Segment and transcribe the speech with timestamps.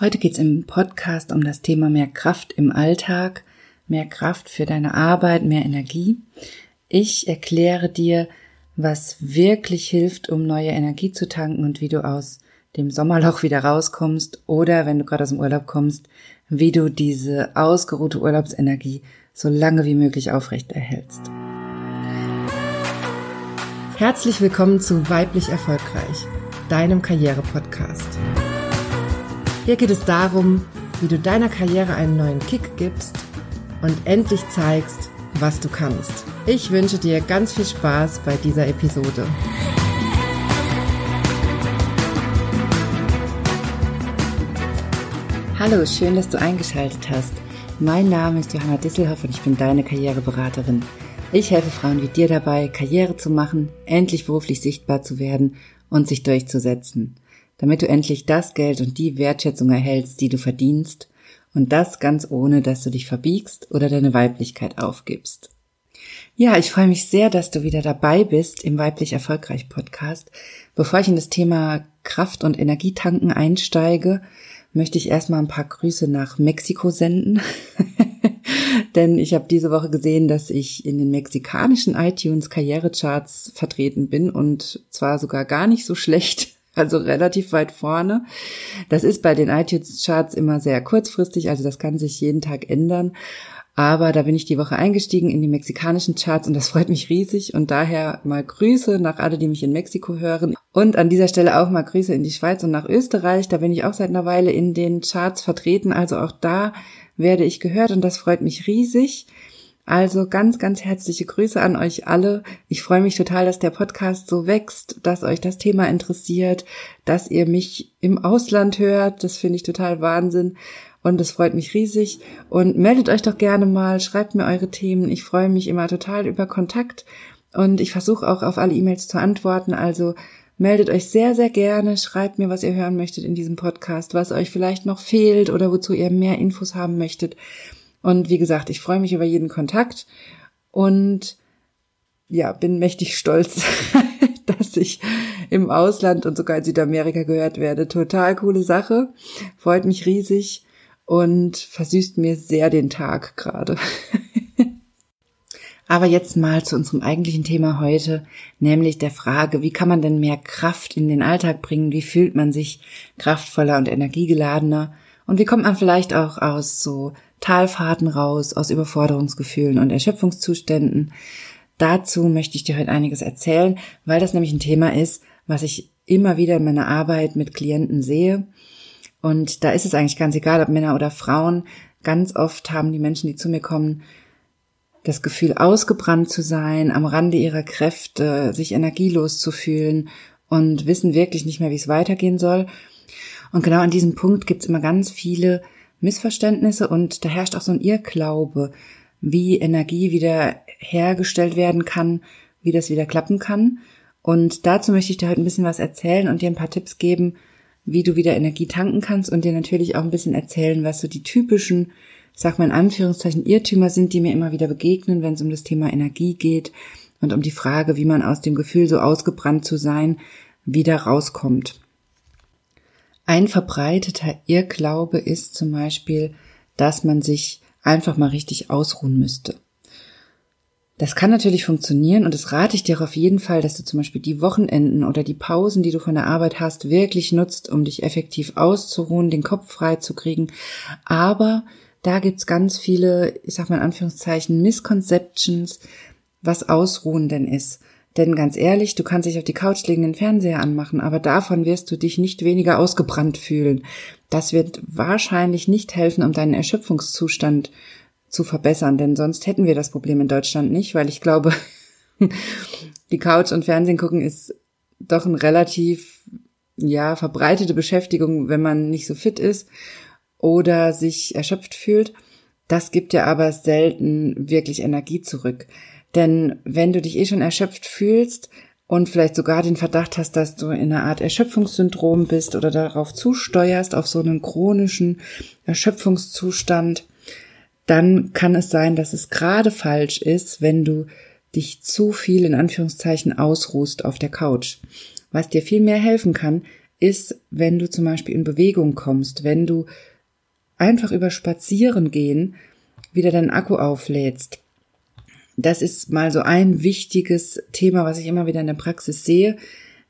[0.00, 3.44] Heute geht's im Podcast um das Thema mehr Kraft im Alltag,
[3.86, 6.16] mehr Kraft für deine Arbeit, mehr Energie.
[6.88, 8.26] Ich erkläre dir,
[8.76, 12.38] was wirklich hilft, um neue Energie zu tanken und wie du aus
[12.78, 16.08] dem Sommerloch wieder rauskommst oder wenn du gerade aus dem Urlaub kommst,
[16.48, 19.02] wie du diese ausgeruhte Urlaubsenergie
[19.34, 21.30] so lange wie möglich aufrecht erhältst.
[23.98, 26.24] Herzlich willkommen zu Weiblich Erfolgreich,
[26.70, 28.18] deinem Karriere-Podcast.
[29.70, 30.62] Hier geht es darum,
[31.00, 33.16] wie du deiner Karriere einen neuen Kick gibst
[33.82, 36.24] und endlich zeigst, was du kannst.
[36.44, 39.28] Ich wünsche dir ganz viel Spaß bei dieser Episode.
[45.56, 47.34] Hallo, schön, dass du eingeschaltet hast.
[47.78, 50.82] Mein Name ist Johanna Disselhoff und ich bin deine Karriereberaterin.
[51.30, 55.54] Ich helfe Frauen wie dir dabei, Karriere zu machen, endlich beruflich sichtbar zu werden
[55.88, 57.19] und sich durchzusetzen
[57.60, 61.08] damit du endlich das Geld und die Wertschätzung erhältst, die du verdienst,
[61.52, 65.50] und das ganz ohne, dass du dich verbiegst oder deine Weiblichkeit aufgibst.
[66.36, 70.30] Ja, ich freue mich sehr, dass du wieder dabei bist im Weiblich Erfolgreich Podcast.
[70.74, 74.22] Bevor ich in das Thema Kraft und Energietanken einsteige,
[74.72, 77.42] möchte ich erstmal ein paar Grüße nach Mexiko senden.
[78.94, 84.30] Denn ich habe diese Woche gesehen, dass ich in den mexikanischen iTunes Karrierecharts vertreten bin
[84.30, 88.24] und zwar sogar gar nicht so schlecht also relativ weit vorne.
[88.88, 93.12] Das ist bei den iTunes-Charts immer sehr kurzfristig, also das kann sich jeden Tag ändern.
[93.76, 97.08] Aber da bin ich die Woche eingestiegen in die mexikanischen Charts und das freut mich
[97.08, 100.54] riesig und daher mal Grüße nach alle, die mich in Mexiko hören.
[100.72, 103.48] Und an dieser Stelle auch mal Grüße in die Schweiz und nach Österreich.
[103.48, 105.92] Da bin ich auch seit einer Weile in den Charts vertreten.
[105.92, 106.74] Also auch da
[107.16, 109.26] werde ich gehört und das freut mich riesig.
[109.90, 112.44] Also ganz, ganz herzliche Grüße an euch alle.
[112.68, 116.64] Ich freue mich total, dass der Podcast so wächst, dass euch das Thema interessiert,
[117.04, 119.24] dass ihr mich im Ausland hört.
[119.24, 120.56] Das finde ich total Wahnsinn.
[121.02, 122.20] Und das freut mich riesig.
[122.48, 125.08] Und meldet euch doch gerne mal, schreibt mir eure Themen.
[125.08, 127.04] Ich freue mich immer total über Kontakt.
[127.52, 129.74] Und ich versuche auch auf alle E-Mails zu antworten.
[129.74, 130.14] Also
[130.56, 131.96] meldet euch sehr, sehr gerne.
[131.96, 135.72] Schreibt mir, was ihr hören möchtet in diesem Podcast, was euch vielleicht noch fehlt oder
[135.72, 137.34] wozu ihr mehr Infos haben möchtet.
[138.02, 140.06] Und wie gesagt, ich freue mich über jeden Kontakt
[140.70, 141.36] und
[142.28, 143.62] ja, bin mächtig stolz,
[144.46, 145.00] dass ich
[145.50, 147.88] im Ausland und sogar in Südamerika gehört werde.
[147.88, 149.08] Total coole Sache.
[149.56, 150.64] Freut mich riesig
[151.04, 153.76] und versüßt mir sehr den Tag gerade.
[155.88, 158.24] Aber jetzt mal zu unserem eigentlichen Thema heute,
[158.60, 161.90] nämlich der Frage, wie kann man denn mehr Kraft in den Alltag bringen?
[161.90, 162.80] Wie fühlt man sich
[163.18, 164.94] kraftvoller und energiegeladener?
[165.26, 171.12] Und wie kommt man vielleicht auch aus so Talfahrten raus aus Überforderungsgefühlen und Erschöpfungszuständen.
[171.78, 175.90] Dazu möchte ich dir heute einiges erzählen, weil das nämlich ein Thema ist, was ich
[176.04, 178.46] immer wieder in meiner Arbeit mit Klienten sehe.
[179.22, 181.64] Und da ist es eigentlich ganz egal, ob Männer oder Frauen.
[182.02, 184.02] Ganz oft haben die Menschen, die zu mir kommen,
[185.04, 190.10] das Gefühl, ausgebrannt zu sein, am Rande ihrer Kräfte, sich energielos zu fühlen
[190.48, 192.66] und wissen wirklich nicht mehr, wie es weitergehen soll.
[193.52, 195.62] Und genau an diesem Punkt gibt es immer ganz viele
[196.00, 198.72] Missverständnisse und da herrscht auch so ein Irrglaube,
[199.20, 202.22] wie Energie wieder hergestellt werden kann,
[202.62, 203.78] wie das wieder klappen kann.
[204.22, 206.98] Und dazu möchte ich dir heute ein bisschen was erzählen und dir ein paar Tipps
[206.98, 207.34] geben,
[207.84, 211.08] wie du wieder Energie tanken kannst und dir natürlich auch ein bisschen erzählen, was so
[211.08, 211.92] die typischen,
[212.34, 215.64] sag mal in Anführungszeichen, Irrtümer sind, die mir immer wieder begegnen, wenn es um das
[215.64, 216.72] Thema Energie geht
[217.20, 220.18] und um die Frage, wie man aus dem Gefühl, so ausgebrannt zu sein,
[220.64, 221.79] wieder rauskommt.
[223.30, 226.34] Ein verbreiteter Irrglaube ist zum Beispiel,
[226.76, 229.54] dass man sich einfach mal richtig ausruhen müsste.
[230.98, 234.00] Das kann natürlich funktionieren und das rate ich dir auf jeden Fall, dass du zum
[234.00, 237.84] Beispiel die Wochenenden oder die Pausen, die du von der Arbeit hast, wirklich nutzt, um
[237.84, 240.48] dich effektiv auszuruhen, den Kopf frei zu kriegen.
[241.04, 241.62] Aber
[242.02, 245.78] da gibt's ganz viele, ich sag mal in Anführungszeichen, Misconceptions,
[246.42, 247.78] was Ausruhen denn ist.
[248.16, 251.64] Denn ganz ehrlich, du kannst dich auf die Couch legen, den Fernseher anmachen, aber davon
[251.64, 253.84] wirst du dich nicht weniger ausgebrannt fühlen.
[254.30, 257.70] Das wird wahrscheinlich nicht helfen, um deinen Erschöpfungszustand
[258.28, 261.52] zu verbessern, denn sonst hätten wir das Problem in Deutschland nicht, weil ich glaube,
[263.10, 264.54] die Couch und Fernsehen gucken ist
[264.98, 266.24] doch ein relativ,
[266.76, 269.68] ja, verbreitete Beschäftigung, wenn man nicht so fit ist
[270.38, 272.12] oder sich erschöpft fühlt.
[272.68, 275.66] Das gibt ja aber selten wirklich Energie zurück.
[276.14, 278.50] Denn wenn du dich eh schon erschöpft fühlst
[278.86, 283.14] und vielleicht sogar den Verdacht hast, dass du in einer Art Erschöpfungssyndrom bist oder darauf
[283.14, 285.20] zusteuerst, auf so einen chronischen
[285.64, 287.04] Erschöpfungszustand,
[287.86, 291.06] dann kann es sein, dass es gerade falsch ist, wenn du
[291.54, 294.78] dich zu viel in Anführungszeichen ausruhst auf der Couch.
[295.32, 296.62] Was dir viel mehr helfen kann,
[296.98, 299.86] ist, wenn du zum Beispiel in Bewegung kommst, wenn du
[300.76, 302.54] einfach über Spazieren gehen
[303.12, 304.60] wieder deinen Akku auflädst.
[305.62, 309.56] Das ist mal so ein wichtiges Thema, was ich immer wieder in der Praxis sehe,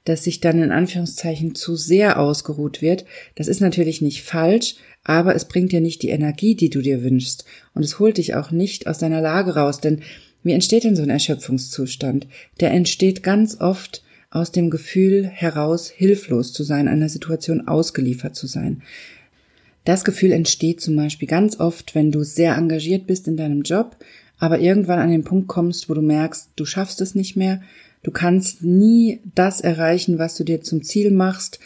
[0.04, 3.04] dass sich dann in Anführungszeichen zu sehr ausgeruht wird.
[3.34, 7.02] Das ist natürlich nicht falsch, aber es bringt dir nicht die Energie, die du dir
[7.02, 7.44] wünschst.
[7.74, 9.80] Und es holt dich auch nicht aus deiner Lage raus.
[9.80, 10.00] Denn
[10.42, 12.26] wie entsteht denn so ein Erschöpfungszustand?
[12.60, 18.46] Der entsteht ganz oft aus dem Gefühl heraus, hilflos zu sein, einer Situation ausgeliefert zu
[18.46, 18.82] sein.
[19.84, 23.96] Das Gefühl entsteht zum Beispiel ganz oft, wenn du sehr engagiert bist in deinem Job,
[24.40, 27.60] aber irgendwann an den Punkt kommst, wo du merkst, du schaffst es nicht mehr,
[28.02, 31.60] du kannst nie das erreichen, was du dir zum Ziel machst,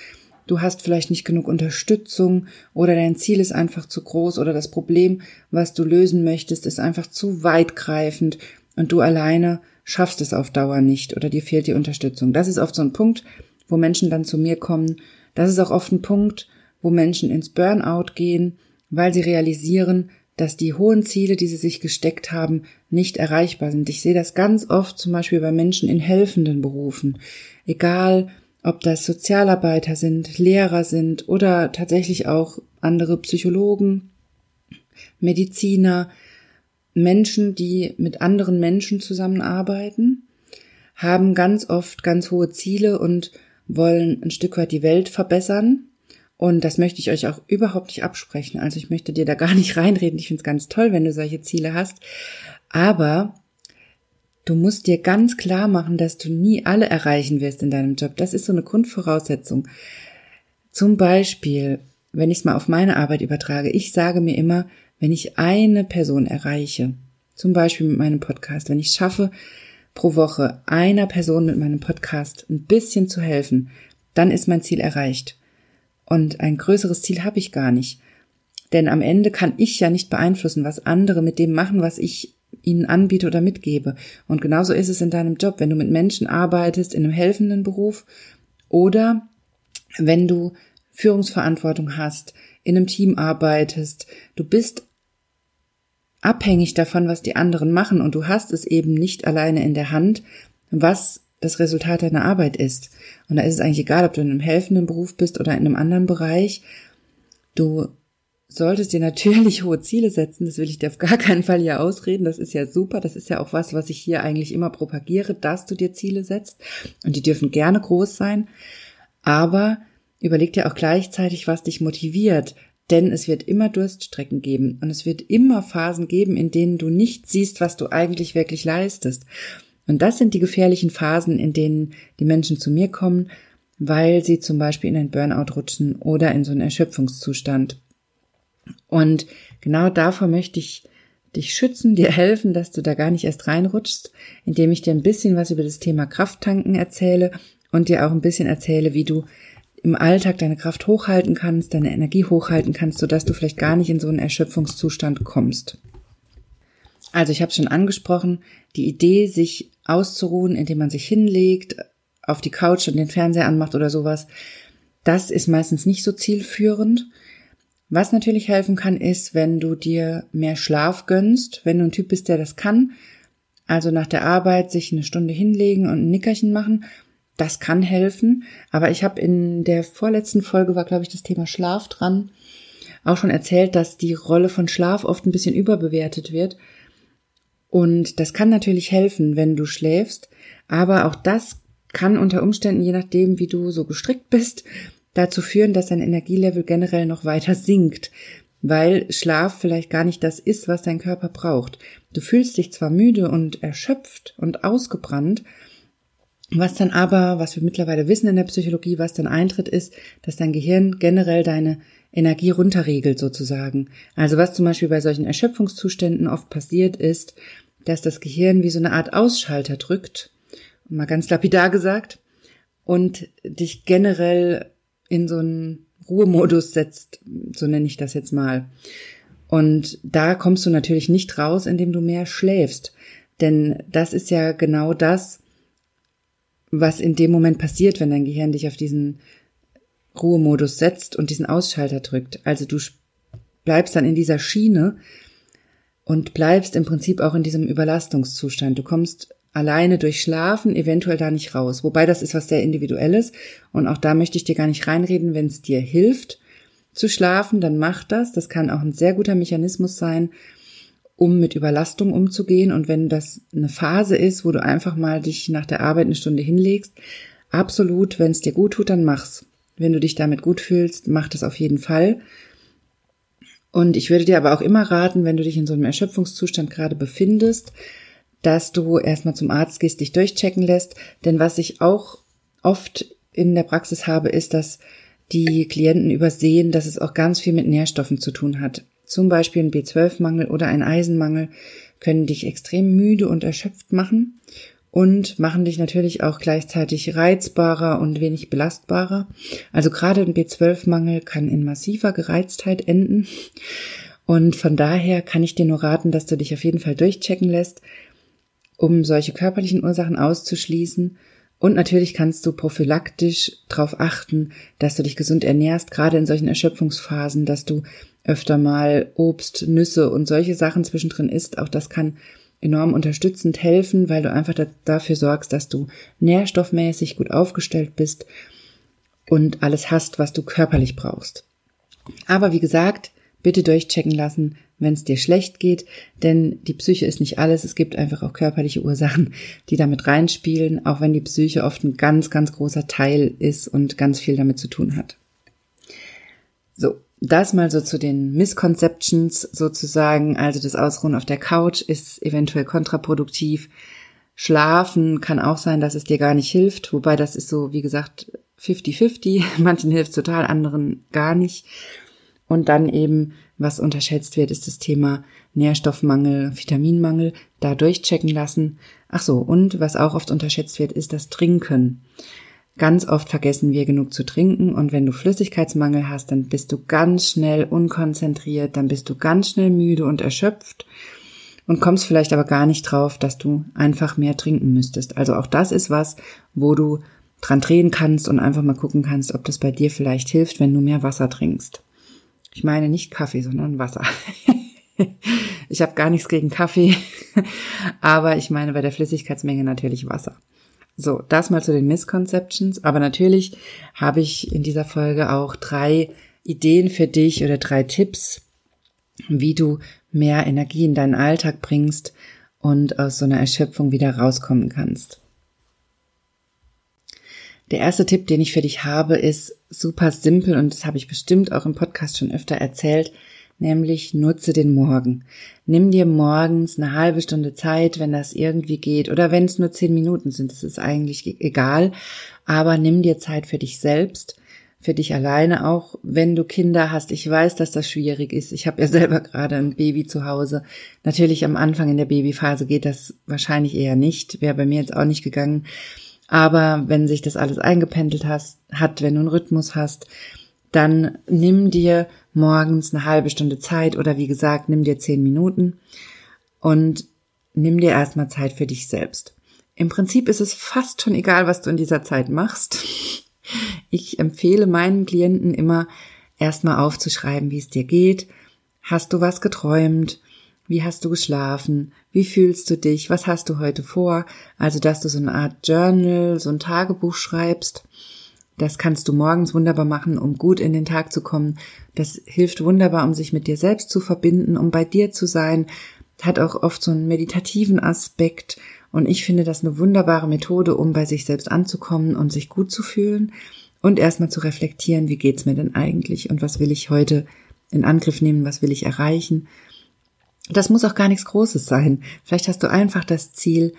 [0.48, 4.70] du hast vielleicht nicht genug Unterstützung oder dein Ziel ist einfach zu groß oder das
[4.70, 5.22] Problem,
[5.52, 8.38] was du lösen möchtest, ist einfach zu weitgreifend
[8.76, 12.32] und du alleine schaffst es auf Dauer nicht oder dir fehlt die Unterstützung.
[12.32, 13.22] Das ist oft so ein Punkt,
[13.68, 14.96] wo Menschen dann zu mir kommen.
[15.36, 16.48] Das ist auch oft ein Punkt,
[16.82, 18.58] wo Menschen ins Burnout gehen,
[18.90, 23.88] weil sie realisieren, dass die hohen Ziele, die sie sich gesteckt haben, nicht erreichbar sind.
[23.88, 27.18] Ich sehe das ganz oft zum Beispiel bei Menschen in helfenden Berufen.
[27.66, 28.28] Egal,
[28.62, 34.10] ob das Sozialarbeiter sind, Lehrer sind oder tatsächlich auch andere Psychologen,
[35.20, 36.10] Mediziner,
[36.94, 40.28] Menschen, die mit anderen Menschen zusammenarbeiten,
[40.94, 43.32] haben ganz oft ganz hohe Ziele und
[43.66, 45.88] wollen ein Stück weit die Welt verbessern.
[46.44, 48.60] Und das möchte ich euch auch überhaupt nicht absprechen.
[48.60, 50.18] Also ich möchte dir da gar nicht reinreden.
[50.18, 51.96] Ich finde es ganz toll, wenn du solche Ziele hast.
[52.68, 53.34] Aber
[54.46, 58.14] Du musst dir ganz klar machen, dass du nie alle erreichen wirst in deinem Job.
[58.16, 59.68] Das ist so eine Grundvoraussetzung.
[60.70, 61.78] Zum Beispiel,
[62.12, 64.66] wenn ich es mal auf meine Arbeit übertrage, ich sage mir immer,
[65.00, 66.92] wenn ich eine Person erreiche,
[67.34, 69.30] zum Beispiel mit meinem Podcast, wenn ich schaffe,
[69.94, 73.70] pro Woche einer Person mit meinem Podcast ein bisschen zu helfen,
[74.12, 75.38] dann ist mein Ziel erreicht.
[76.06, 78.00] Und ein größeres Ziel habe ich gar nicht.
[78.72, 82.34] Denn am Ende kann ich ja nicht beeinflussen, was andere mit dem machen, was ich
[82.62, 83.94] ihnen anbiete oder mitgebe.
[84.26, 87.62] Und genauso ist es in deinem Job, wenn du mit Menschen arbeitest, in einem helfenden
[87.62, 88.04] Beruf
[88.68, 89.28] oder
[89.98, 90.52] wenn du
[90.90, 94.06] Führungsverantwortung hast, in einem Team arbeitest,
[94.36, 94.86] du bist
[96.20, 99.90] abhängig davon, was die anderen machen und du hast es eben nicht alleine in der
[99.90, 100.22] Hand,
[100.70, 102.90] was das Resultat deiner Arbeit ist.
[103.28, 105.58] Und da ist es eigentlich egal, ob du in einem helfenden Beruf bist oder in
[105.58, 106.62] einem anderen Bereich.
[107.54, 107.88] Du
[108.48, 110.46] solltest dir natürlich hohe Ziele setzen.
[110.46, 112.24] Das will ich dir auf gar keinen Fall hier ausreden.
[112.24, 113.00] Das ist ja super.
[113.00, 116.24] Das ist ja auch was, was ich hier eigentlich immer propagiere, dass du dir Ziele
[116.24, 116.58] setzt.
[117.04, 118.48] Und die dürfen gerne groß sein.
[119.22, 119.78] Aber
[120.20, 122.54] überleg dir auch gleichzeitig, was dich motiviert.
[122.90, 124.78] Denn es wird immer Durststrecken geben.
[124.82, 128.64] Und es wird immer Phasen geben, in denen du nicht siehst, was du eigentlich wirklich
[128.64, 129.24] leistest.
[129.86, 133.30] Und das sind die gefährlichen Phasen, in denen die Menschen zu mir kommen,
[133.78, 137.80] weil sie zum Beispiel in ein Burnout rutschen oder in so einen Erschöpfungszustand.
[138.88, 139.26] Und
[139.60, 140.88] genau davor möchte ich
[141.36, 144.12] dich schützen, dir helfen, dass du da gar nicht erst reinrutschst,
[144.44, 147.32] indem ich dir ein bisschen was über das Thema Krafttanken erzähle
[147.72, 149.24] und dir auch ein bisschen erzähle, wie du
[149.82, 153.90] im Alltag deine Kraft hochhalten kannst, deine Energie hochhalten kannst, sodass du vielleicht gar nicht
[153.90, 155.78] in so einen Erschöpfungszustand kommst.
[157.14, 158.40] Also ich habe schon angesprochen,
[158.74, 161.76] die Idee, sich auszuruhen, indem man sich hinlegt,
[162.22, 164.26] auf die Couch und den Fernseher anmacht oder sowas,
[165.04, 167.06] das ist meistens nicht so zielführend.
[167.88, 172.08] Was natürlich helfen kann, ist, wenn du dir mehr Schlaf gönnst, wenn du ein Typ
[172.08, 172.90] bist, der das kann,
[173.68, 176.84] also nach der Arbeit sich eine Stunde hinlegen und ein Nickerchen machen,
[177.36, 178.42] das kann helfen.
[178.72, 182.32] Aber ich habe in der vorletzten Folge war, glaube ich, das Thema Schlaf dran,
[183.04, 186.56] auch schon erzählt, dass die Rolle von Schlaf oft ein bisschen überbewertet wird.
[187.74, 190.28] Und das kann natürlich helfen, wenn du schläfst,
[190.68, 191.56] aber auch das
[191.92, 194.62] kann unter Umständen, je nachdem, wie du so gestrickt bist,
[195.12, 198.12] dazu führen, dass dein Energielevel generell noch weiter sinkt,
[198.62, 201.80] weil Schlaf vielleicht gar nicht das ist, was dein Körper braucht.
[202.12, 205.42] Du fühlst dich zwar müde und erschöpft und ausgebrannt,
[206.52, 210.36] was dann aber, was wir mittlerweile wissen in der Psychologie, was dann eintritt, ist, dass
[210.36, 211.80] dein Gehirn generell deine
[212.14, 213.90] Energie runterregelt sozusagen.
[214.14, 217.34] Also was zum Beispiel bei solchen Erschöpfungszuständen oft passiert ist,
[217.84, 220.30] dass das Gehirn wie so eine Art Ausschalter drückt,
[220.88, 222.18] mal ganz lapidar gesagt,
[222.84, 224.70] und dich generell
[225.08, 227.20] in so einen Ruhemodus setzt,
[227.56, 228.66] so nenne ich das jetzt mal.
[229.48, 232.92] Und da kommst du natürlich nicht raus, indem du mehr schläfst.
[233.40, 235.40] Denn das ist ja genau das,
[236.70, 239.20] was in dem Moment passiert, wenn dein Gehirn dich auf diesen
[240.20, 242.40] Ruhemodus setzt und diesen Ausschalter drückt.
[242.44, 242.78] Also du
[243.64, 244.98] bleibst dann in dieser Schiene
[246.04, 248.78] und bleibst im Prinzip auch in diesem Überlastungszustand.
[248.78, 251.84] Du kommst alleine durch Schlafen eventuell da nicht raus.
[251.84, 253.32] Wobei das ist was sehr individuelles
[253.72, 256.38] und auch da möchte ich dir gar nicht reinreden, wenn es dir hilft
[256.94, 258.32] zu schlafen, dann mach das.
[258.32, 260.30] Das kann auch ein sehr guter Mechanismus sein,
[261.16, 262.72] um mit Überlastung umzugehen.
[262.72, 266.14] Und wenn das eine Phase ist, wo du einfach mal dich nach der Arbeit eine
[266.14, 266.92] Stunde hinlegst,
[267.50, 269.46] absolut, wenn es dir gut tut, dann mach's.
[269.76, 272.20] Wenn du dich damit gut fühlst, mach das auf jeden Fall.
[273.74, 276.70] Und ich würde dir aber auch immer raten, wenn du dich in so einem Erschöpfungszustand
[276.70, 277.72] gerade befindest,
[278.40, 280.94] dass du erstmal zum Arzt gehst, dich durchchecken lässt.
[281.24, 282.18] Denn was ich auch
[282.62, 284.78] oft in der Praxis habe, ist, dass
[285.32, 288.84] die Klienten übersehen, dass es auch ganz viel mit Nährstoffen zu tun hat.
[289.06, 291.48] Zum Beispiel ein B12-Mangel oder ein Eisenmangel
[291.98, 294.38] können dich extrem müde und erschöpft machen
[294.94, 299.26] und machen dich natürlich auch gleichzeitig reizbarer und wenig belastbarer.
[299.72, 303.26] Also gerade ein B12-Mangel kann in massiver Gereiztheit enden.
[304.24, 307.48] Und von daher kann ich dir nur raten, dass du dich auf jeden Fall durchchecken
[307.48, 307.82] lässt,
[308.76, 311.18] um solche körperlichen Ursachen auszuschließen
[311.58, 316.46] und natürlich kannst du prophylaktisch darauf achten, dass du dich gesund ernährst, gerade in solchen
[316.46, 317.84] Erschöpfungsphasen, dass du
[318.22, 321.56] öfter mal Obst, Nüsse und solche Sachen zwischendrin isst.
[321.56, 322.18] Auch das kann
[322.64, 324.54] enorm unterstützend helfen, weil du einfach
[324.84, 325.86] dafür sorgst, dass du
[326.20, 328.26] nährstoffmäßig gut aufgestellt bist
[329.28, 331.44] und alles hast, was du körperlich brauchst.
[332.26, 335.84] Aber wie gesagt, bitte durchchecken lassen, wenn es dir schlecht geht,
[336.22, 337.64] denn die Psyche ist nicht alles.
[337.64, 339.34] Es gibt einfach auch körperliche Ursachen,
[339.70, 343.96] die damit reinspielen, auch wenn die Psyche oft ein ganz, ganz großer Teil ist und
[343.96, 345.16] ganz viel damit zu tun hat.
[346.76, 350.36] So, das mal so zu den Misconceptions sozusagen.
[350.36, 353.68] Also das Ausruhen auf der Couch ist eventuell kontraproduktiv.
[354.34, 357.82] Schlafen kann auch sein, dass es dir gar nicht hilft, wobei das ist so, wie
[357.82, 359.42] gesagt, 50-50.
[359.58, 361.66] Manchen hilft total, anderen gar nicht.
[362.46, 368.78] Und dann eben, was unterschätzt wird, ist das Thema Nährstoffmangel, Vitaminmangel, da durchchecken lassen.
[369.08, 372.02] Ach so, und was auch oft unterschätzt wird, ist das Trinken.
[372.76, 376.84] Ganz oft vergessen wir genug zu trinken und wenn du Flüssigkeitsmangel hast, dann bist du
[376.84, 380.84] ganz schnell unkonzentriert, dann bist du ganz schnell müde und erschöpft
[381.68, 385.16] und kommst vielleicht aber gar nicht drauf, dass du einfach mehr trinken müsstest.
[385.16, 386.16] Also auch das ist was,
[386.54, 386.98] wo du
[387.40, 390.74] dran drehen kannst und einfach mal gucken kannst, ob das bei dir vielleicht hilft, wenn
[390.74, 391.82] du mehr Wasser trinkst.
[392.54, 394.02] Ich meine nicht Kaffee, sondern Wasser.
[395.68, 396.96] ich habe gar nichts gegen Kaffee,
[398.00, 400.36] aber ich meine bei der Flüssigkeitsmenge natürlich Wasser.
[400.96, 402.84] So, das mal zu den Misconceptions.
[402.84, 403.56] Aber natürlich
[403.94, 406.10] habe ich in dieser Folge auch drei
[406.44, 408.42] Ideen für dich oder drei Tipps,
[409.28, 409.78] wie du
[410.12, 412.12] mehr Energie in deinen Alltag bringst
[412.58, 415.20] und aus so einer Erschöpfung wieder rauskommen kannst.
[417.70, 421.08] Der erste Tipp, den ich für dich habe, ist super simpel und das habe ich
[421.08, 423.12] bestimmt auch im Podcast schon öfter erzählt,
[423.58, 425.24] nämlich nutze den Morgen.
[425.66, 429.72] Nimm dir morgens eine halbe Stunde Zeit, wenn das irgendwie geht, oder wenn es nur
[429.72, 431.92] zehn Minuten sind, das ist eigentlich e-, egal,
[432.44, 434.36] aber nimm dir Zeit für dich selbst,
[434.80, 437.10] für dich alleine auch, wenn du Kinder hast.
[437.10, 438.52] Ich weiß, dass das schwierig ist.
[438.52, 440.62] Ich habe ja selber gerade ein Baby zu Hause.
[441.04, 444.94] Natürlich am Anfang in der Babyphase geht das wahrscheinlich eher nicht, wäre bei mir jetzt
[444.94, 445.64] auch nicht gegangen.
[446.28, 450.06] Aber wenn sich das alles eingependelt hast, hat, wenn du einen Rhythmus hast,
[450.74, 455.78] dann nimm dir morgens eine halbe Stunde Zeit oder wie gesagt, nimm dir zehn Minuten
[456.60, 457.06] und
[457.54, 459.36] nimm dir erstmal Zeit für dich selbst.
[459.76, 462.84] Im Prinzip ist es fast schon egal, was du in dieser Zeit machst.
[463.90, 465.86] Ich empfehle meinen Klienten immer
[466.38, 468.28] erstmal aufzuschreiben, wie es dir geht.
[468.82, 470.20] Hast du was geträumt?
[470.66, 471.92] Wie hast du geschlafen?
[472.10, 473.10] Wie fühlst du dich?
[473.10, 474.24] Was hast du heute vor?
[474.56, 477.84] Also, dass du so eine Art Journal, so ein Tagebuch schreibst.
[478.56, 481.58] Das kannst du morgens wunderbar machen, um gut in den Tag zu kommen.
[481.94, 485.66] Das hilft wunderbar, um sich mit dir selbst zu verbinden, um bei dir zu sein.
[486.22, 488.58] Hat auch oft so einen meditativen Aspekt.
[488.92, 492.70] Und ich finde das eine wunderbare Methode, um bei sich selbst anzukommen und sich gut
[492.70, 493.32] zu fühlen
[493.82, 497.26] und erstmal zu reflektieren, wie geht's mir denn eigentlich und was will ich heute
[497.72, 499.48] in Angriff nehmen, was will ich erreichen
[500.50, 502.02] das muss auch gar nichts Großes sein.
[502.22, 503.72] Vielleicht hast du einfach das Ziel,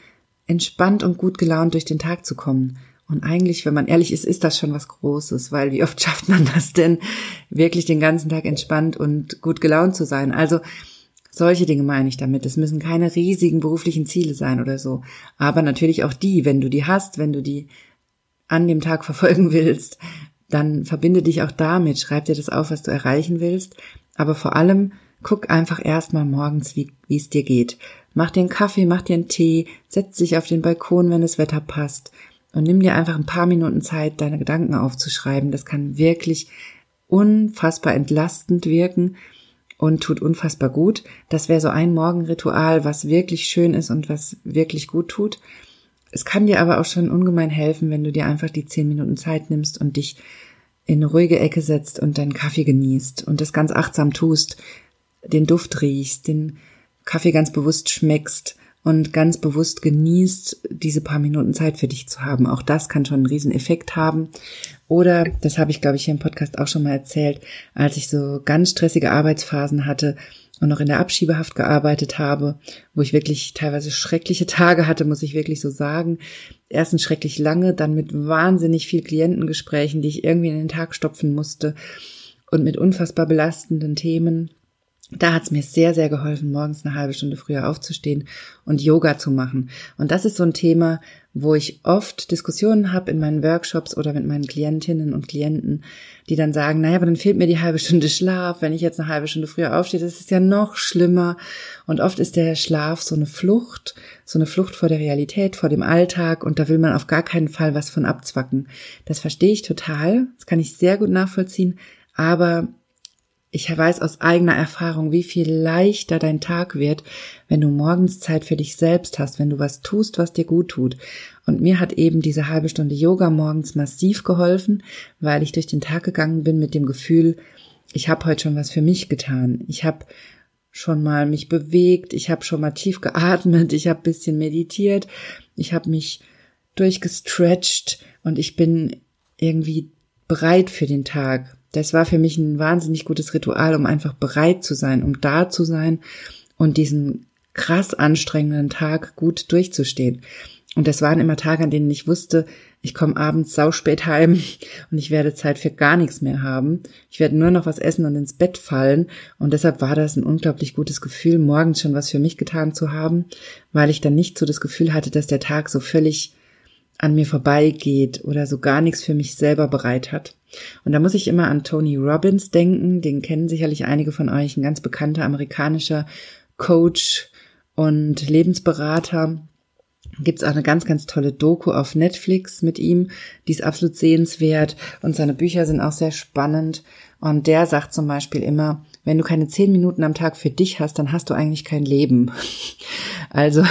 [0.47, 2.77] entspannt und gut gelaunt durch den Tag zu kommen.
[3.07, 6.29] Und eigentlich, wenn man ehrlich ist, ist das schon was Großes, weil wie oft schafft
[6.29, 6.99] man das denn,
[7.49, 10.31] wirklich den ganzen Tag entspannt und gut gelaunt zu sein?
[10.31, 10.59] Also
[11.31, 12.45] solche Dinge meine ich damit.
[12.45, 15.03] Es müssen keine riesigen beruflichen Ziele sein oder so.
[15.37, 17.67] Aber natürlich auch die, wenn du die hast, wenn du die
[18.47, 19.97] an dem Tag verfolgen willst,
[20.49, 23.75] dann verbinde dich auch damit, schreib dir das auf, was du erreichen willst.
[24.15, 24.91] Aber vor allem
[25.25, 27.79] Guck einfach erstmal morgens, wie es dir geht.
[28.13, 31.39] Mach dir einen Kaffee, mach dir einen Tee, setz dich auf den Balkon, wenn das
[31.39, 32.11] Wetter passt
[32.55, 35.51] und nimm dir einfach ein paar Minuten Zeit, deine Gedanken aufzuschreiben.
[35.51, 36.47] Das kann wirklich
[37.07, 39.17] unfassbar entlastend wirken.
[39.77, 41.03] und tut unfassbar gut.
[41.27, 45.41] Das wäre so ein Morgenritual, was wirklich schön ist und was wirklich gut tut.
[46.11, 49.17] Es kann dir aber auch schon ungemein helfen, wenn du dir einfach die zehn Minuten
[49.17, 50.15] Zeit nimmst und dich
[50.85, 54.55] in eine ruhige Ecke setzt und deinen Kaffee genießt und das ganz achtsam tust,
[55.25, 56.55] den Duft riechst, den
[57.03, 62.21] Kaffee ganz bewusst schmeckst und ganz bewusst genießt, diese paar Minuten Zeit für dich zu
[62.21, 62.45] haben.
[62.45, 64.29] Auch das kann schon einen riesen Effekt haben.
[64.87, 67.41] Oder, das habe ich, glaube ich, hier im Podcast auch schon mal erzählt,
[67.73, 70.15] als ich so ganz stressige Arbeitsphasen hatte
[70.61, 72.59] und noch in der Abschiebehaft gearbeitet habe,
[72.93, 76.19] wo ich wirklich teilweise schreckliche Tage hatte, muss ich wirklich so sagen.
[76.69, 81.33] Erstens schrecklich lange, dann mit wahnsinnig viel Klientengesprächen, die ich irgendwie in den Tag stopfen
[81.33, 81.73] musste
[82.51, 84.51] und mit unfassbar belastenden Themen
[85.11, 88.27] da hat es mir sehr, sehr geholfen, morgens eine halbe Stunde früher aufzustehen
[88.65, 89.69] und Yoga zu machen.
[89.97, 90.99] Und das ist so ein Thema,
[91.35, 95.83] wo ich oft Diskussionen habe in meinen Workshops oder mit meinen Klientinnen und Klienten,
[96.27, 98.99] die dann sagen, naja, aber dann fehlt mir die halbe Stunde Schlaf, wenn ich jetzt
[98.99, 101.37] eine halbe Stunde früher aufstehe, das ist ja noch schlimmer.
[101.85, 103.93] Und oft ist der Schlaf so eine Flucht,
[104.23, 107.21] so eine Flucht vor der Realität, vor dem Alltag und da will man auf gar
[107.21, 108.69] keinen Fall was von abzwacken.
[109.05, 111.77] Das verstehe ich total, das kann ich sehr gut nachvollziehen,
[112.15, 112.69] aber
[113.55, 117.05] ich weiß aus eigener Erfahrung, wie viel leichter dein Tag wird,
[117.47, 120.67] wenn du morgens Zeit für dich selbst hast, wenn du was tust, was dir gut
[120.67, 120.97] tut.
[121.45, 124.83] Und mir hat eben diese halbe Stunde Yoga morgens massiv geholfen,
[125.21, 127.37] weil ich durch den Tag gegangen bin mit dem Gefühl,
[127.93, 129.63] ich habe heute schon was für mich getan.
[129.69, 130.05] Ich habe
[130.69, 135.07] schon mal mich bewegt, ich habe schon mal tief geatmet, ich habe bisschen meditiert,
[135.55, 136.19] ich habe mich
[136.75, 138.97] durchgestretched und ich bin
[139.37, 139.93] irgendwie
[140.27, 141.55] bereit für den Tag.
[141.75, 145.49] Das war für mich ein wahnsinnig gutes Ritual, um einfach bereit zu sein, um da
[145.49, 145.99] zu sein
[146.57, 150.21] und diesen krass anstrengenden Tag gut durchzustehen.
[150.75, 152.45] Und das waren immer Tage, an denen ich wusste,
[152.81, 154.33] ich komme abends sauspät heim
[154.91, 156.83] und ich werde Zeit für gar nichts mehr haben.
[157.09, 159.07] Ich werde nur noch was essen und ins Bett fallen.
[159.39, 162.91] Und deshalb war das ein unglaublich gutes Gefühl, morgens schon was für mich getan zu
[162.91, 163.25] haben,
[163.73, 166.33] weil ich dann nicht so das Gefühl hatte, dass der Tag so völlig
[166.97, 170.35] an mir vorbeigeht oder so gar nichts für mich selber bereit hat.
[170.85, 174.55] Und da muss ich immer an Tony Robbins denken, den kennen sicherlich einige von euch,
[174.55, 176.05] ein ganz bekannter amerikanischer
[176.57, 177.29] Coach
[177.75, 179.41] und Lebensberater.
[180.23, 183.09] Gibt's auch eine ganz, ganz tolle Doku auf Netflix mit ihm,
[183.47, 186.83] die ist absolut sehenswert und seine Bücher sind auch sehr spannend.
[187.19, 190.79] Und der sagt zum Beispiel immer, wenn du keine zehn Minuten am Tag für dich
[190.79, 192.31] hast, dann hast du eigentlich kein Leben.
[193.31, 193.65] Also,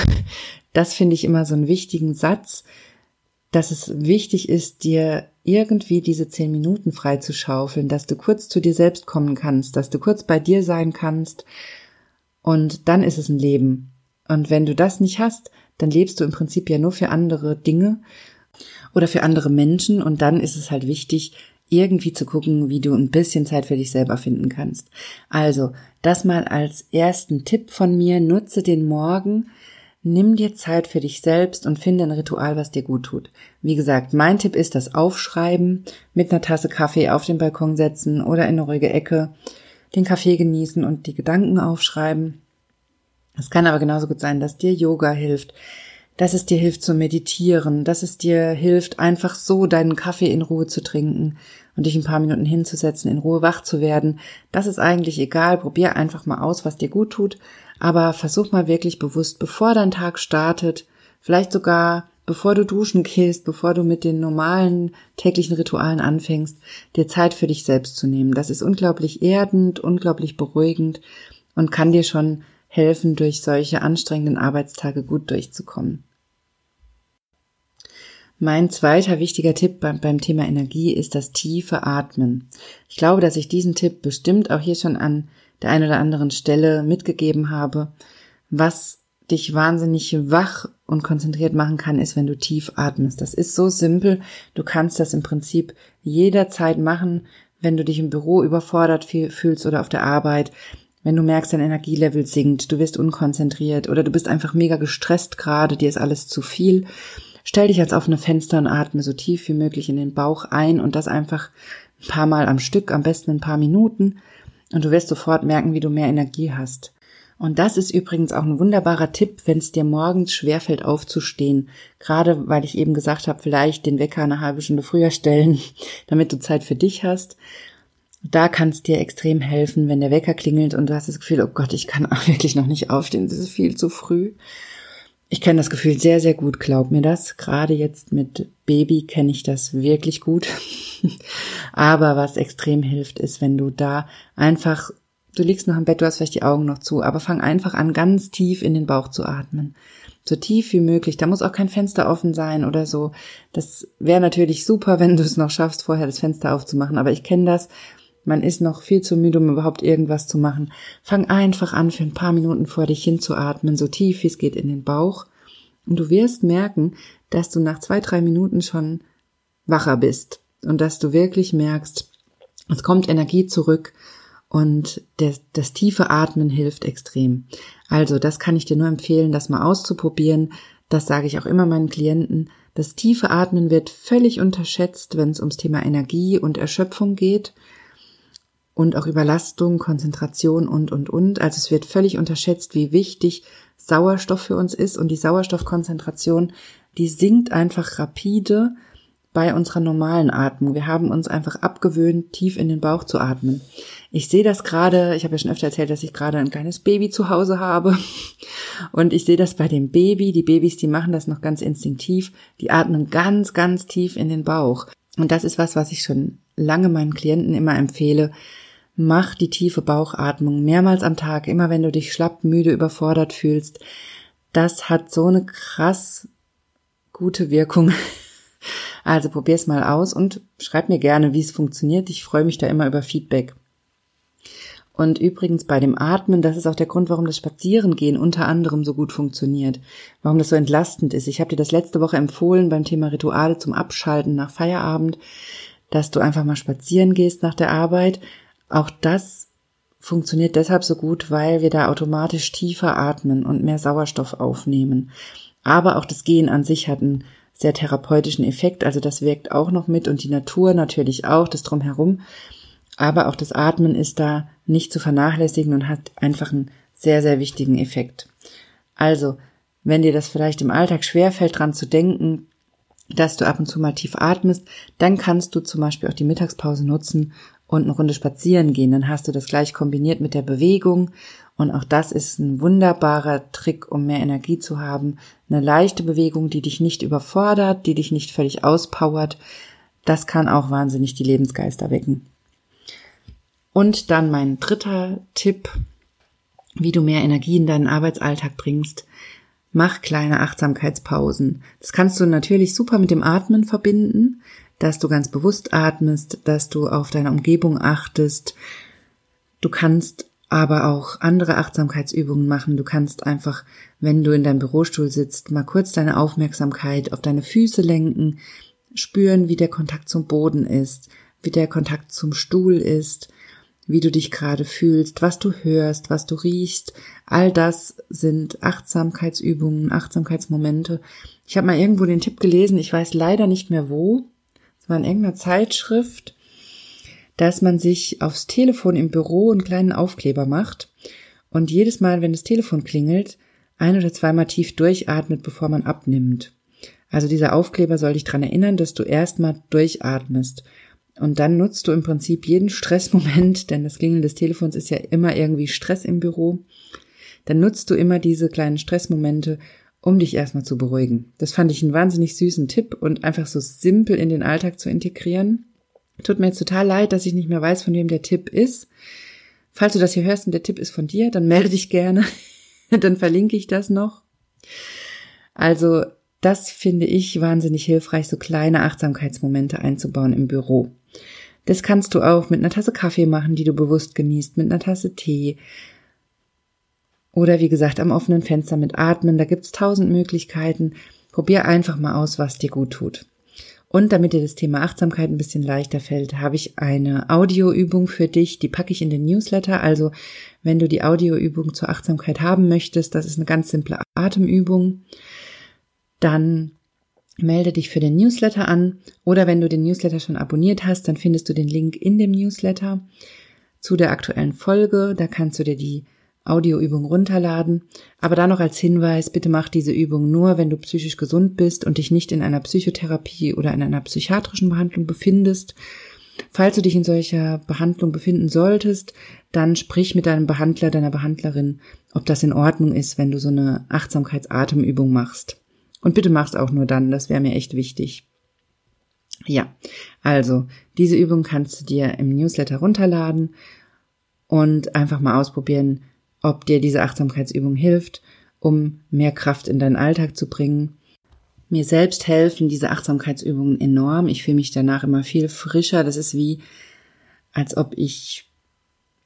[0.75, 2.65] das finde ich immer so einen wichtigen Satz,
[3.55, 8.49] dass es wichtig ist, dir irgendwie diese zehn Minuten frei zu schaufeln, dass du kurz
[8.49, 11.45] zu dir selbst kommen kannst, dass du kurz bei dir sein kannst
[12.43, 13.93] und dann ist es ein Leben.
[14.27, 17.57] Und wenn du das nicht hast, dann lebst du im Prinzip ja nur für andere
[17.57, 18.01] Dinge
[18.95, 21.35] oder für andere Menschen und dann ist es halt wichtig,
[21.69, 24.89] irgendwie zu gucken, wie du ein bisschen Zeit für dich selber finden kannst.
[25.29, 29.47] Also, das mal als ersten Tipp von mir, nutze den Morgen,
[30.07, 33.31] Nimm dir Zeit für dich selbst und finde ein Ritual, was dir gut tut.
[33.63, 38.23] Wie gesagt, mein Tipp ist das Aufschreiben, mit einer Tasse Kaffee auf den Balkon setzen
[38.23, 39.31] oder in eine ruhige Ecke,
[39.97, 42.43] den Kaffee genießen und die Gedanken aufschreiben.
[43.39, 45.55] Es kann aber genauso gut sein, dass dir Yoga hilft,
[46.19, 50.43] dass es dir hilft zu meditieren, dass es dir hilft, einfach so deinen Kaffee in
[50.43, 51.39] Ruhe zu trinken
[51.77, 54.21] und dich ein paar Minuten hinzusetzen, in Ruhe wach zu werden.
[54.53, 55.57] Das ist eigentlich egal.
[55.57, 57.39] Probier einfach mal aus, was dir gut tut
[57.85, 60.87] aber versuch mal wirklich bewusst, bevor dein Tag startet,
[61.21, 66.57] vielleicht sogar bevor du duschen gehst, bevor du mit den normalen täglichen Ritualen anfängst,
[66.97, 68.33] dir Zeit für dich selbst zu nehmen.
[68.33, 71.03] Das ist unglaublich erdend, unglaublich beruhigend
[71.57, 76.05] und kann dir schon helfen, durch solche anstrengenden Arbeitstage gut durchzukommen.
[78.39, 82.49] Mein zweiter wichtiger Tipp beim, Thema Energie ist das tiefe Atmen.
[82.89, 85.29] Ich glaube, dass ich diesen Tipp bestimmt auch hier schon an
[85.65, 87.89] der einen oder anderen Stelle mitgegeben habe.
[88.51, 88.99] Was
[89.31, 93.21] dich wahnsinnig wach und konzentriert machen kann, ist, wenn du tief atmest.
[93.21, 94.21] Das ist so simpel.
[94.55, 97.27] Du kannst das im Prinzip jederzeit machen,
[97.61, 100.53] wenn du dich im Büro überfordert fühlst oder auf der Arbeit.
[101.03, 105.39] Wenn du merkst, dein Energielevel sinkt, du wirst unkonzentriert oder du bist einfach mega gestresst
[105.39, 106.87] gerade, dir ist alles zu viel.
[107.45, 110.81] Stell dich als offene Fenster und atme so tief wie möglich in den Bauch ein
[110.81, 111.51] und das einfach
[112.01, 114.17] ein paar Mal am Stück, am besten ein paar Minuten.
[114.73, 116.93] Und du wirst sofort merken, wie du mehr Energie hast.
[117.39, 121.69] Und das ist übrigens auch ein wunderbarer Tipp, wenn es dir morgens schwerfällt aufzustehen.
[121.99, 125.59] Gerade weil ich eben gesagt habe, vielleicht den Wecker eine halbe Stunde früher stellen,
[126.07, 127.37] damit du Zeit für dich hast.
[128.23, 131.43] Da kann es dir extrem helfen, wenn der Wecker klingelt und du hast das Gefühl,
[131.43, 134.33] oh Gott, ich kann auch wirklich noch nicht aufstehen, es ist viel zu früh.
[135.35, 137.37] Ich kenne das Gefühl sehr, sehr gut, glaub mir das.
[137.37, 140.47] Gerade jetzt mit Baby kenne ich das wirklich gut.
[141.73, 144.93] Aber was extrem hilft, ist, wenn du da einfach
[145.35, 147.75] du liegst noch im Bett, du hast vielleicht die Augen noch zu, aber fang einfach
[147.75, 149.75] an, ganz tief in den Bauch zu atmen.
[150.25, 151.17] So tief wie möglich.
[151.17, 153.11] Da muss auch kein Fenster offen sein oder so.
[153.53, 156.97] Das wäre natürlich super, wenn du es noch schaffst, vorher das Fenster aufzumachen.
[156.97, 157.69] Aber ich kenne das.
[158.25, 160.73] Man ist noch viel zu müde, um überhaupt irgendwas zu machen.
[161.03, 164.57] Fang einfach an, für ein paar Minuten vor dich hinzuatmen, so tief wie es geht
[164.57, 165.27] in den Bauch.
[165.87, 166.95] Und du wirst merken,
[167.31, 169.01] dass du nach zwei, drei Minuten schon
[169.67, 172.11] wacher bist und dass du wirklich merkst,
[172.71, 173.93] es kommt Energie zurück
[174.49, 177.45] und der, das tiefe Atmen hilft extrem.
[177.89, 180.53] Also, das kann ich dir nur empfehlen, das mal auszuprobieren.
[180.89, 182.51] Das sage ich auch immer meinen Klienten.
[182.75, 187.53] Das tiefe Atmen wird völlig unterschätzt, wenn es ums Thema Energie und Erschöpfung geht
[188.75, 191.41] und auch Überlastung, Konzentration und, und, und.
[191.41, 193.45] Also es wird völlig unterschätzt, wie wichtig
[193.77, 196.53] Sauerstoff für uns ist und die Sauerstoffkonzentration,
[196.99, 198.75] die sinkt einfach rapide
[199.33, 200.75] bei unserer normalen Atmung.
[200.75, 203.61] Wir haben uns einfach abgewöhnt, tief in den Bauch zu atmen.
[204.13, 206.79] Ich sehe das gerade, ich habe ja schon öfter erzählt, dass ich gerade ein kleines
[206.79, 207.99] Baby zu Hause habe.
[208.93, 210.31] Und ich sehe das bei dem Baby.
[210.31, 212.33] Die Babys, die machen das noch ganz instinktiv.
[212.61, 214.87] Die atmen ganz, ganz tief in den Bauch.
[215.17, 218.31] Und das ist was, was ich schon lange meinen Klienten immer empfehle.
[218.97, 223.81] Mach die tiefe Bauchatmung mehrmals am Tag, immer wenn du dich schlapp, müde, überfordert fühlst.
[224.53, 226.29] Das hat so eine krass
[227.13, 227.93] gute Wirkung.
[229.07, 232.09] Also probier's mal aus und schreib mir gerne, wie es funktioniert.
[232.09, 233.55] Ich freue mich da immer über Feedback.
[234.95, 238.83] Und übrigens bei dem Atmen, das ist auch der Grund, warum das Spazierengehen unter anderem
[238.83, 239.81] so gut funktioniert,
[240.23, 241.27] warum das so entlastend ist.
[241.27, 245.19] Ich habe dir das letzte Woche empfohlen beim Thema Rituale zum Abschalten nach Feierabend,
[245.91, 248.21] dass du einfach mal spazieren gehst nach der Arbeit
[248.69, 249.49] auch das
[249.99, 255.11] funktioniert deshalb so gut, weil wir da automatisch tiefer atmen und mehr Sauerstoff aufnehmen.
[255.63, 257.25] Aber auch das Gehen an sich hat einen
[257.55, 261.63] sehr therapeutischen Effekt, also das wirkt auch noch mit und die Natur natürlich auch, das
[261.63, 262.21] drumherum.
[262.97, 267.39] Aber auch das Atmen ist da nicht zu vernachlässigen und hat einfach einen sehr, sehr
[267.39, 268.29] wichtigen Effekt.
[268.95, 269.37] Also,
[269.83, 272.47] wenn dir das vielleicht im Alltag schwerfällt, dran zu denken,
[273.09, 274.67] dass du ab und zu mal tief atmest,
[274.99, 277.33] dann kannst du zum Beispiel auch die Mittagspause nutzen
[277.75, 278.93] und eine Runde spazieren gehen.
[278.93, 281.11] Dann hast du das gleich kombiniert mit der Bewegung.
[281.57, 285.19] Und auch das ist ein wunderbarer Trick, um mehr Energie zu haben.
[285.49, 289.39] Eine leichte Bewegung, die dich nicht überfordert, die dich nicht völlig auspowert.
[290.05, 292.27] Das kann auch wahnsinnig die Lebensgeister wecken.
[293.73, 295.71] Und dann mein dritter Tipp,
[296.75, 299.07] wie du mehr Energie in deinen Arbeitsalltag bringst.
[299.77, 301.63] Mach kleine Achtsamkeitspausen.
[301.81, 304.41] Das kannst du natürlich super mit dem Atmen verbinden,
[304.79, 308.55] dass du ganz bewusst atmest, dass du auf deine Umgebung achtest.
[309.61, 312.77] Du kannst aber auch andere Achtsamkeitsübungen machen.
[312.77, 313.65] Du kannst einfach,
[313.99, 318.39] wenn du in deinem Bürostuhl sitzt, mal kurz deine Aufmerksamkeit auf deine Füße lenken,
[318.95, 321.09] spüren, wie der Kontakt zum Boden ist,
[321.43, 323.29] wie der Kontakt zum Stuhl ist,
[323.87, 326.95] wie du dich gerade fühlst, was du hörst, was du riechst.
[327.27, 331.01] All das sind Achtsamkeitsübungen, Achtsamkeitsmomente.
[331.47, 334.25] Ich habe mal irgendwo den Tipp gelesen, ich weiß leider nicht mehr wo,
[334.81, 336.35] es war in irgendeiner Zeitschrift,
[337.37, 340.93] dass man sich aufs Telefon im Büro einen kleinen Aufkleber macht
[341.51, 343.39] und jedes Mal, wenn das Telefon klingelt,
[343.77, 346.53] ein oder zweimal tief durchatmet, bevor man abnimmt.
[347.11, 350.65] Also dieser Aufkleber soll dich dran erinnern, dass du erstmal durchatmest.
[351.21, 354.97] Und dann nutzt du im Prinzip jeden Stressmoment, denn das Klingeln des Telefons ist ja
[354.97, 356.65] immer irgendwie Stress im Büro.
[357.45, 359.59] Dann nutzt du immer diese kleinen Stressmomente,
[360.01, 361.33] um dich erstmal zu beruhigen.
[361.39, 364.91] Das fand ich einen wahnsinnig süßen Tipp und einfach so simpel in den Alltag zu
[364.91, 365.67] integrieren.
[366.23, 368.89] Tut mir jetzt total leid, dass ich nicht mehr weiß, von wem der Tipp ist.
[369.73, 372.25] Falls du das hier hörst und der Tipp ist von dir, dann melde dich gerne.
[372.91, 374.23] dann verlinke ich das noch.
[375.55, 376.05] Also,
[376.41, 380.91] das finde ich wahnsinnig hilfreich, so kleine Achtsamkeitsmomente einzubauen im Büro.
[381.67, 384.81] Das kannst du auch mit einer Tasse Kaffee machen, die du bewusst genießt, mit einer
[384.81, 385.57] Tasse Tee,
[387.35, 390.95] oder wie gesagt, am offenen Fenster mit Atmen, da gibt's tausend Möglichkeiten.
[391.33, 393.27] Probier einfach mal aus, was dir gut tut.
[393.89, 398.29] Und damit dir das Thema Achtsamkeit ein bisschen leichter fällt, habe ich eine Audioübung für
[398.29, 399.83] dich, die packe ich in den Newsletter.
[399.83, 400.11] Also
[400.63, 405.03] wenn du die Audioübung zur Achtsamkeit haben möchtest, das ist eine ganz simple Atemübung,
[406.21, 406.73] dann
[407.39, 408.99] melde dich für den Newsletter an.
[409.25, 412.31] Oder wenn du den Newsletter schon abonniert hast, dann findest du den Link in dem
[412.31, 413.07] Newsletter
[413.81, 415.15] zu der aktuellen Folge.
[415.17, 416.05] Da kannst du dir die
[416.45, 417.83] Audioübung runterladen.
[418.21, 421.85] Aber da noch als Hinweis, bitte mach diese Übung nur, wenn du psychisch gesund bist
[421.85, 425.75] und dich nicht in einer Psychotherapie oder in einer psychiatrischen Behandlung befindest.
[426.51, 429.15] Falls du dich in solcher Behandlung befinden solltest,
[429.53, 431.81] dann sprich mit deinem Behandler, deiner Behandlerin,
[432.13, 435.64] ob das in Ordnung ist, wenn du so eine Achtsamkeitsatemübung machst.
[436.05, 438.29] Und bitte mach's auch nur dann, das wäre mir echt wichtig.
[439.47, 439.75] Ja,
[440.23, 440.67] also
[440.99, 443.55] diese Übung kannst du dir im Newsletter runterladen
[444.47, 446.03] und einfach mal ausprobieren,
[446.43, 448.23] ob dir diese Achtsamkeitsübung hilft,
[448.61, 450.99] um mehr Kraft in deinen Alltag zu bringen.
[451.71, 454.29] Mir selbst helfen diese Achtsamkeitsübungen enorm.
[454.29, 456.05] Ich fühle mich danach immer viel frischer.
[456.05, 456.59] Das ist wie,
[457.53, 458.51] als ob ich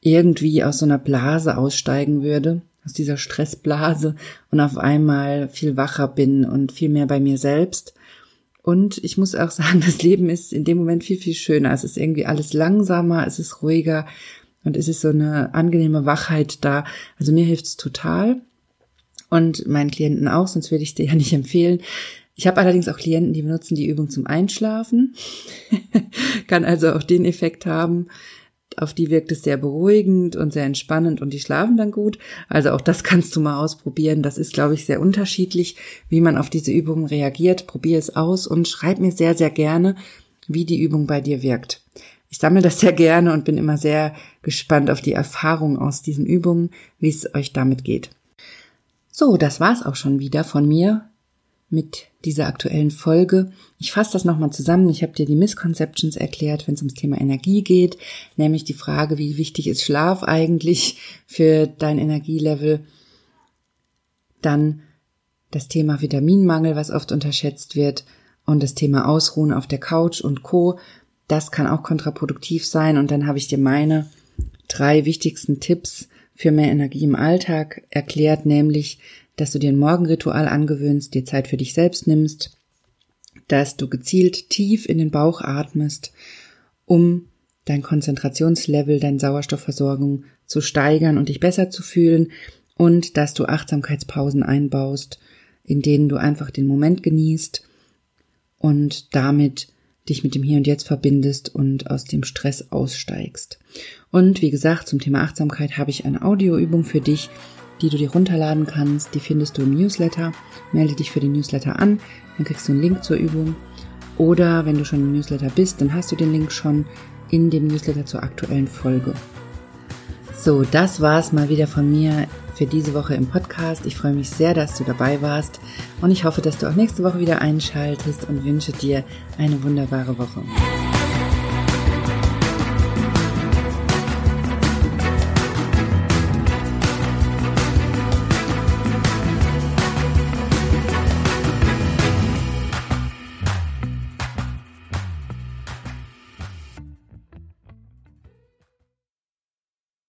[0.00, 4.14] irgendwie aus so einer Blase aussteigen würde, aus dieser Stressblase
[4.50, 7.94] und auf einmal viel wacher bin und viel mehr bei mir selbst.
[8.62, 11.72] Und ich muss auch sagen, das Leben ist in dem Moment viel, viel schöner.
[11.72, 14.06] Es ist irgendwie alles langsamer, es ist ruhiger
[14.64, 16.84] und es ist so eine angenehme Wachheit da.
[17.18, 18.40] Also mir hilft's total
[19.30, 21.80] und meinen Klienten auch, sonst würde ich dir ja nicht empfehlen.
[22.34, 25.14] Ich habe allerdings auch Klienten, die benutzen die Übung zum Einschlafen.
[26.46, 28.06] Kann also auch den Effekt haben.
[28.78, 32.18] Auf die wirkt es sehr beruhigend und sehr entspannend und die schlafen dann gut.
[32.48, 34.22] Also auch das kannst du mal ausprobieren.
[34.22, 35.76] Das ist, glaube ich, sehr unterschiedlich,
[36.08, 37.66] wie man auf diese Übungen reagiert.
[37.66, 39.96] Probier es aus und schreib mir sehr, sehr gerne,
[40.46, 41.82] wie die Übung bei dir wirkt.
[42.30, 46.26] Ich sammle das sehr gerne und bin immer sehr gespannt auf die Erfahrung aus diesen
[46.26, 48.10] Übungen, wie es euch damit geht.
[49.10, 51.08] So, das war's auch schon wieder von mir
[51.70, 53.52] mit dieser aktuellen Folge.
[53.78, 54.88] Ich fasse das nochmal zusammen.
[54.88, 57.98] Ich habe dir die Misconceptions erklärt, wenn es ums Thema Energie geht,
[58.36, 62.84] nämlich die Frage, wie wichtig ist Schlaf eigentlich für dein Energielevel.
[64.40, 64.82] Dann
[65.50, 68.04] das Thema Vitaminmangel, was oft unterschätzt wird,
[68.48, 70.78] und das Thema Ausruhen auf der Couch und Co.
[71.26, 72.96] Das kann auch kontraproduktiv sein.
[72.96, 74.08] Und dann habe ich dir meine
[74.68, 79.00] drei wichtigsten Tipps für mehr Energie im Alltag erklärt, nämlich
[79.38, 82.56] dass du dir ein Morgenritual angewöhnst, dir Zeit für dich selbst nimmst,
[83.46, 86.12] dass du gezielt tief in den Bauch atmest,
[86.84, 87.28] um
[87.64, 92.32] dein Konzentrationslevel, deine Sauerstoffversorgung zu steigern und dich besser zu fühlen
[92.76, 95.18] und dass du Achtsamkeitspausen einbaust,
[95.64, 97.62] in denen du einfach den Moment genießt
[98.58, 99.68] und damit
[100.08, 103.58] dich mit dem Hier und Jetzt verbindest und aus dem Stress aussteigst.
[104.10, 107.28] Und wie gesagt, zum Thema Achtsamkeit habe ich eine Audioübung für dich,
[107.80, 109.14] die du dir runterladen kannst.
[109.14, 110.32] Die findest du im Newsletter.
[110.72, 112.00] Melde dich für den Newsletter an,
[112.36, 113.56] dann kriegst du einen Link zur Übung.
[114.16, 116.86] Oder wenn du schon im Newsletter bist, dann hast du den Link schon
[117.30, 119.14] in dem Newsletter zur aktuellen Folge.
[120.36, 123.86] So, das war's mal wieder von mir für diese Woche im Podcast.
[123.86, 125.60] Ich freue mich sehr, dass du dabei warst
[126.00, 129.04] und ich hoffe, dass du auch nächste Woche wieder einschaltest und wünsche dir
[129.36, 130.42] eine wunderbare Woche.